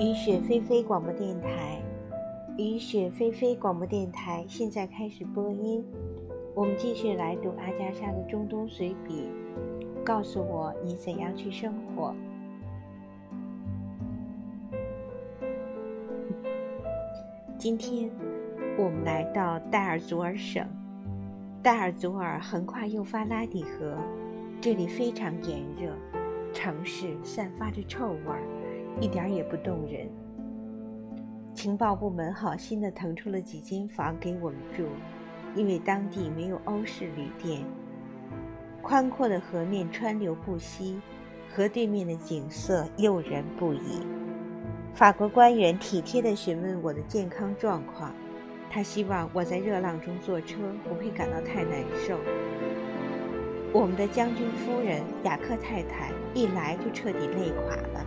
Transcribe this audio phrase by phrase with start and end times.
[0.00, 1.78] 雨雪霏霏广播电台，
[2.56, 5.84] 雨雪霏霏广播电台现在开始播音。
[6.54, 9.28] 我们继续来读阿加莎的中东随笔。
[10.02, 12.14] 告诉我你怎样去生活。
[17.58, 18.10] 今天
[18.78, 20.66] 我们来到戴尔祖尔省。
[21.62, 23.94] 戴尔祖尔横跨幼发拉底河，
[24.62, 25.92] 这里非常炎热，
[26.54, 28.40] 城市散发着臭味儿。
[29.00, 30.08] 一点也不动人。
[31.54, 34.86] 情报部门好心地腾出了几间房给我们住，
[35.56, 37.62] 因为当地没有欧式旅店。
[38.82, 41.00] 宽阔的河面川流不息，
[41.54, 44.00] 河对面的景色诱人不已。
[44.94, 48.12] 法国官员体贴地询问我的健康状况，
[48.70, 50.56] 他希望我在热浪中坐车
[50.88, 52.16] 不会感到太难受。
[53.72, 58.06] 我们的将军夫人雅克太太一来就彻底累垮了。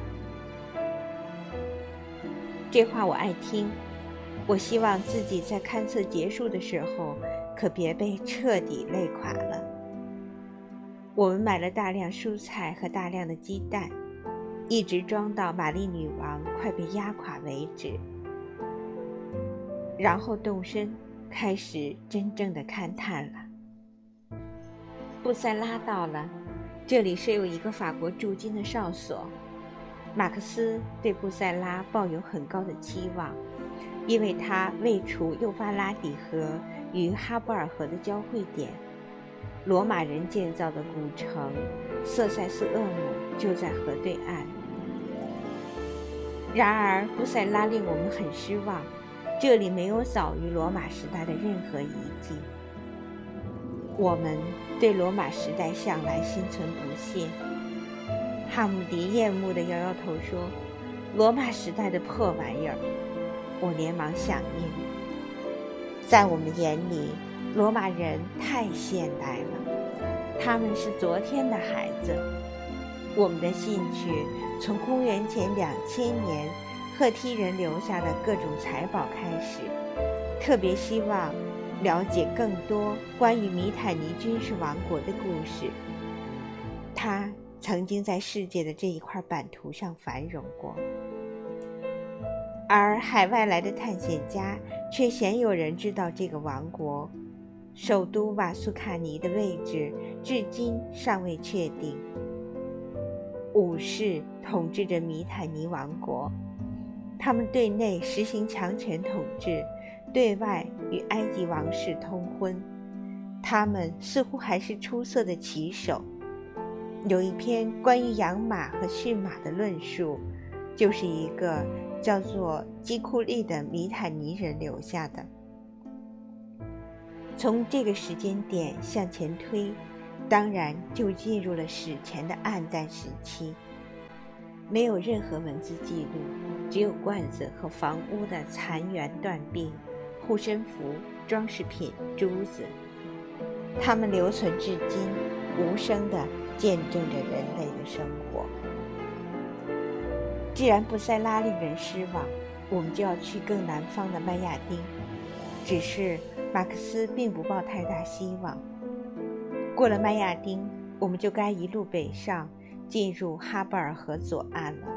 [2.73, 3.70] 这话我爱听，
[4.48, 7.16] 我希望自己在勘测结束的时候，
[7.56, 9.64] 可别被彻底累垮了。
[11.14, 13.88] 我们买了大量蔬菜和大量的鸡蛋，
[14.70, 17.94] 一直装到玛丽女王快被压垮为止，
[19.95, 20.92] 然后动身
[21.30, 24.38] 开始真正的勘探了。
[25.22, 26.28] 布塞拉到了，
[26.88, 29.30] 这里设有一个法国驻军的哨所。
[30.16, 33.30] 马克思对布塞拉抱有很高的期望，
[34.06, 36.59] 因为它位处幼发拉底河
[36.94, 38.70] 与哈布尔河的交汇点。
[39.66, 41.52] 罗马人建造的古城
[42.03, 44.45] 瑟塞斯厄姆就在河对岸。
[46.53, 48.81] 然而，布塞拉令我们很失望，
[49.42, 52.36] 这里没有早于罗马时代的任何遗迹。
[53.98, 54.38] 我们
[54.80, 57.27] 对罗马时代向来心存不屑。
[58.56, 60.48] 哈姆迪厌恶地摇摇头说
[61.18, 62.76] ：“罗马时代的破玩意儿。”
[63.60, 66.08] 我连忙响应。
[66.08, 67.10] 在我们眼里，
[67.55, 72.14] 罗马人太现代了，他们是昨天的孩子。
[73.16, 74.11] 我们的兴趣
[74.61, 76.48] 从公元前两千年
[76.95, 79.61] 赫梯人留下的各种财宝开始，
[80.39, 81.33] 特别希望
[81.82, 85.72] 了解更多关于米坦尼军事王国的故事。
[86.94, 87.27] 他。
[87.64, 90.76] 曾经在世界的这一块版图上繁荣过，
[92.68, 94.60] 而海外来的探险家
[94.92, 97.10] 却鲜有人知道这个王国。
[97.74, 101.98] 首都瓦苏卡尼的位置至今尚未确定。
[103.54, 106.30] 武士统治着米坦尼王国，
[107.18, 109.64] 他们对内实行强权统治，
[110.14, 112.62] 对外与埃及王室通婚。
[113.42, 116.04] 他们似乎还是出色的骑手。
[117.05, 120.17] 有一篇关于养马和驯马的论述，
[120.73, 121.61] 就是一个
[122.02, 125.25] 叫做基库利的米坦尼人留下的。
[127.36, 129.74] 从这个时间点向前推，
[130.30, 133.53] 当然就进入了史前的暗淡时期，
[134.69, 139.74] 没有任何文字记录，只有罐子和房屋的残垣断壁、
[140.25, 140.94] 护身符、
[141.27, 142.63] 装饰品、珠子，
[143.81, 145.01] 它们留存至今，
[145.59, 146.25] 无声的。
[146.57, 148.01] 见证着人类的生
[148.31, 148.45] 活。
[150.53, 152.24] 既然布塞拉令人失望，
[152.69, 154.77] 我们就要去更南方的麦亚丁。
[155.65, 156.19] 只是
[156.53, 158.57] 马克思并不抱太大希望。
[159.75, 160.68] 过了麦亚丁，
[161.00, 162.50] 我们就该一路北上，
[162.88, 164.88] 进入哈布尔河左岸了。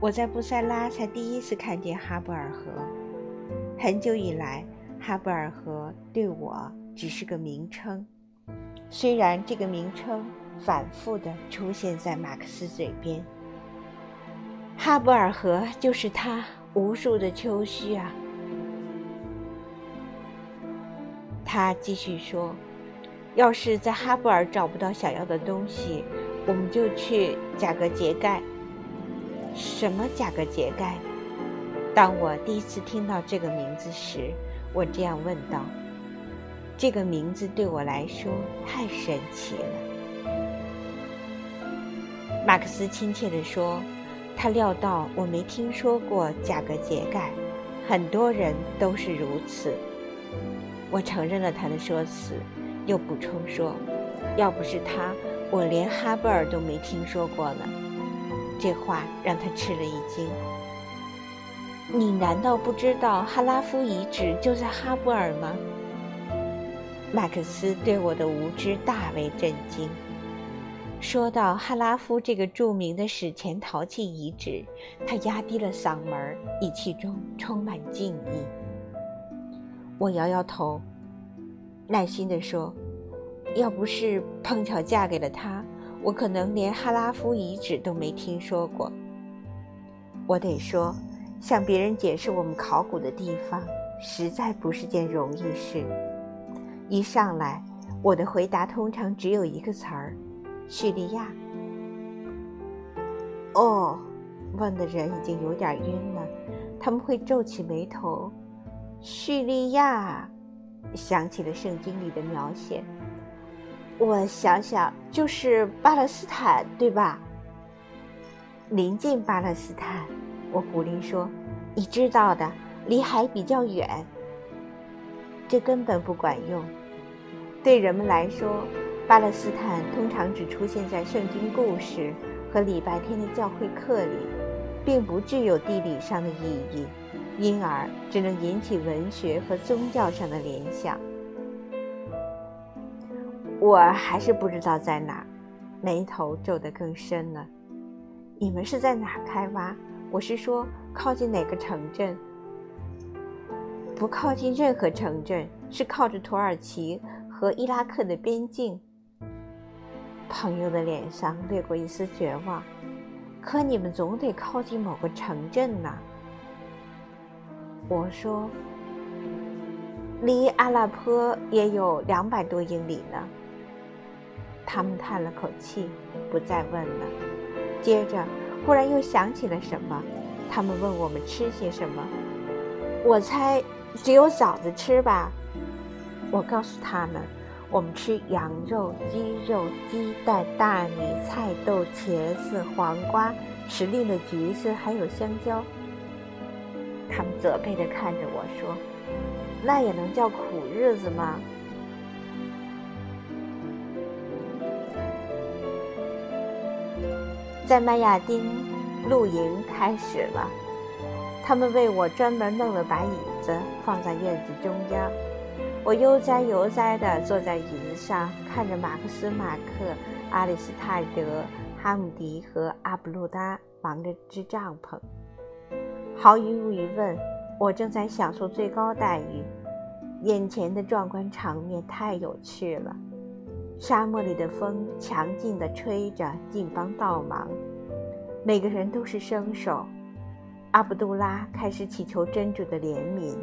[0.00, 2.70] 我在布塞拉才第一次看见哈布尔河。
[3.76, 4.64] 很久以来，
[5.00, 8.06] 哈布尔河对我只是个名称。
[8.90, 10.24] 虽然这个名称
[10.58, 13.22] 反复地出现在马克思嘴边，
[14.76, 16.44] 哈布尔河就是他
[16.74, 18.10] 无数的秋须啊。
[21.44, 22.54] 他继续说
[23.34, 26.04] ：“要是在哈布尔找不到想要的东西，
[26.46, 28.42] 我们就去贾格杰盖。”
[29.54, 30.96] 什么贾格杰盖？
[31.94, 34.30] 当我第一次听到这个名字时，
[34.72, 35.64] 我这样问道。
[36.78, 38.30] 这个名字对我来说
[38.64, 39.64] 太神奇了，
[42.46, 43.82] 马克思亲切地说
[44.38, 47.32] ：“他料到我没听说过贾格杰盖，
[47.88, 49.74] 很多人都是如此。”
[50.88, 52.34] 我承认了他的说辞，
[52.86, 53.74] 又补充说
[54.38, 55.12] ：“要不是他，
[55.50, 57.68] 我连哈布尔都没听说过呢。”
[58.60, 60.28] 这话让他吃了一惊。
[61.92, 65.52] “你难道不知道哈拉夫遗址就在哈布尔吗？”
[67.12, 69.88] 马克思对我的无知大为震惊。
[71.00, 74.64] 说到哈拉夫这个著名的史前陶器遗址，
[75.06, 78.44] 他压低了嗓门，语气中充满敬意。
[79.96, 80.80] 我摇摇头，
[81.86, 82.74] 耐心地说
[83.56, 85.64] ：“要不是碰巧嫁给了他，
[86.02, 88.92] 我可能连哈拉夫遗址都没听说过。”
[90.26, 90.94] 我得说，
[91.40, 93.62] 向别人解释我们考古的地方，
[94.00, 95.84] 实在不是件容易事。
[96.88, 97.62] 一上来，
[98.02, 100.16] 我的回答通常只有一个词儿。
[100.68, 101.26] 叙利亚。
[103.54, 103.98] 哦，
[104.56, 106.22] 问的人已经有点晕了，
[106.80, 108.32] 他们会皱起眉头。
[109.00, 110.28] 叙利亚，
[110.94, 112.82] 想起了圣经里的描写。
[113.98, 117.18] 我想想，就是巴勒斯坦，对吧？
[118.70, 120.04] 临近巴勒斯坦，
[120.52, 121.28] 我鼓励说
[121.74, 122.50] ：“你知道的，
[122.86, 123.88] 离海比较远。”
[125.48, 126.62] 这根本不管用，
[127.64, 128.64] 对人们来说。
[129.08, 132.12] 巴勒斯坦通常只出现在圣经故事
[132.52, 134.18] 和礼拜天的教会课里，
[134.84, 136.86] 并不具有地理上的意义，
[137.38, 141.00] 因而只能引起文学和宗教上的联想。
[143.58, 145.26] 我还是不知道在哪，
[145.80, 147.46] 眉头皱得更深了。
[148.38, 149.74] 你们是在哪开挖？
[150.10, 152.14] 我是说，靠近哪个城镇？
[153.98, 158.78] 不靠近任何城镇，是靠着土耳其和伊拉克的边境。
[160.28, 162.62] 朋友的脸上掠过一丝绝望，
[163.40, 165.98] 可你们总得靠近某个城镇呐。
[167.88, 168.48] 我说，
[170.22, 173.18] 离阿拉颇也有两百多英里呢。
[174.64, 175.90] 他们叹了口气，
[176.30, 177.06] 不再问了。
[177.82, 178.24] 接着，
[178.64, 180.00] 忽然又想起了什么，
[180.48, 182.06] 他们问我们吃些什么。
[183.04, 183.62] 我猜
[183.96, 185.32] 只有嫂子吃吧。
[186.30, 187.22] 我告诉他们。
[187.70, 193.30] 我们吃羊肉、鸡肉、鸡蛋、大米、菜豆、茄子、黄瓜、
[193.68, 195.62] 时令的橘子，还有香蕉。
[197.10, 198.74] 他们责备地看着我说
[199.62, 201.38] ：“那也能叫苦日子吗？”
[207.66, 208.42] 在麦亚丁，
[209.10, 210.48] 露营开始了。
[211.44, 213.12] 他们为我专门弄了把椅
[213.48, 215.10] 子，放在院子中央。
[215.82, 219.94] 我悠哉悠哉地坐在椅子上，看着马克思、马克、
[220.30, 221.22] 阿里斯泰德、
[221.82, 224.98] 哈姆迪和阿布路达忙着支帐篷。
[226.14, 227.16] 毫无疑问，
[227.58, 229.42] 我正在享受最高待遇。
[230.24, 232.94] 眼前的壮观场面太有趣了。
[233.78, 237.48] 沙漠里的风强劲地吹着，尽帮倒忙。
[238.44, 239.86] 每个人都是生手。
[240.72, 243.34] 阿卜杜拉开始祈求真主的怜悯。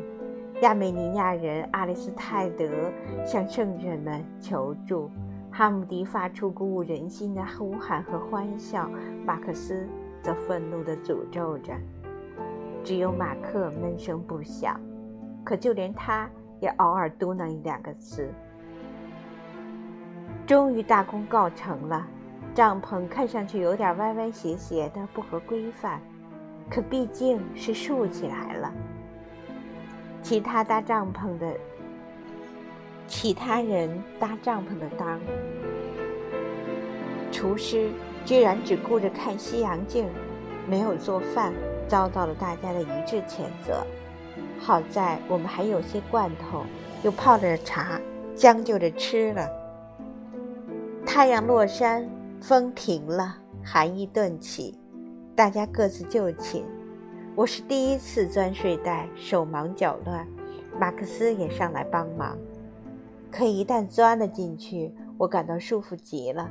[0.62, 2.66] 亚美尼亚人阿里斯泰德
[3.25, 5.10] 向圣人们求助，
[5.51, 8.89] 哈姆迪发出鼓舞人心的呼喊和欢笑，
[9.25, 9.88] 马克思
[10.22, 11.74] 则愤怒地诅咒着。
[12.83, 14.80] 只有马克闷声不响，
[15.44, 16.30] 可就连他
[16.62, 18.30] 也偶尔嘟囔一两个词。
[20.45, 22.07] 终于大功告成了，
[22.54, 26.00] 帐篷看上去有点歪歪斜斜的，不合规范，
[26.69, 28.71] 可毕竟是竖起来了。
[30.21, 31.56] 其他搭帐篷的，
[33.07, 35.19] 其他人搭帐篷的当，
[37.31, 37.89] 厨师
[38.25, 40.07] 居然只顾着看西洋镜，
[40.67, 41.54] 没有做饭，
[41.87, 43.85] 遭到了大家的一致谴责。
[44.59, 46.63] 好在我们还有些罐头，
[47.04, 48.01] 又泡着茶，
[48.35, 49.47] 将就着吃了。
[51.06, 52.09] 太阳落山，
[52.42, 54.80] 风停了，寒意顿起，
[55.35, 56.63] 大家各自就寝。
[57.35, 60.25] 我是第一次钻睡袋，手忙脚乱。
[60.80, 62.37] 马克思也上来帮忙，
[63.30, 66.49] 可一旦钻了进去，我感到舒服极了。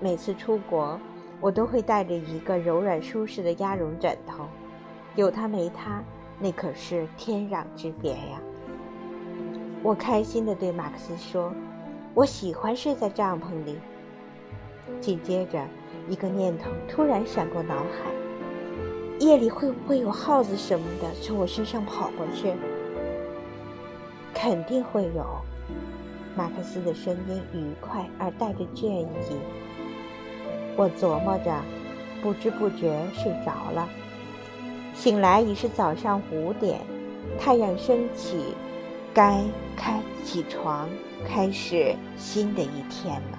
[0.00, 0.98] 每次出国，
[1.40, 4.46] 我都会带着一个柔软舒适的鸭绒枕头，
[5.14, 6.02] 有它没它，
[6.40, 8.42] 那可是天壤之别呀。
[9.84, 11.52] 我开心地对马克思说
[12.12, 13.78] ：“我喜欢睡在帐篷里。”
[15.00, 15.64] 紧接着，
[16.08, 18.10] 一个念头突然闪过脑海。
[19.18, 22.52] 夜里会不会有耗子什么的从我身上跑过去？
[24.34, 25.24] 肯定会有。
[26.36, 29.06] 马克思的声音愉快而带着倦意。
[30.76, 31.62] 我琢磨着，
[32.22, 33.88] 不知不觉睡着了。
[34.94, 36.80] 醒来已是早上五点，
[37.40, 38.54] 太阳升起，
[39.14, 39.42] 该
[39.74, 40.86] 开起床，
[41.26, 43.38] 开始新的一天了。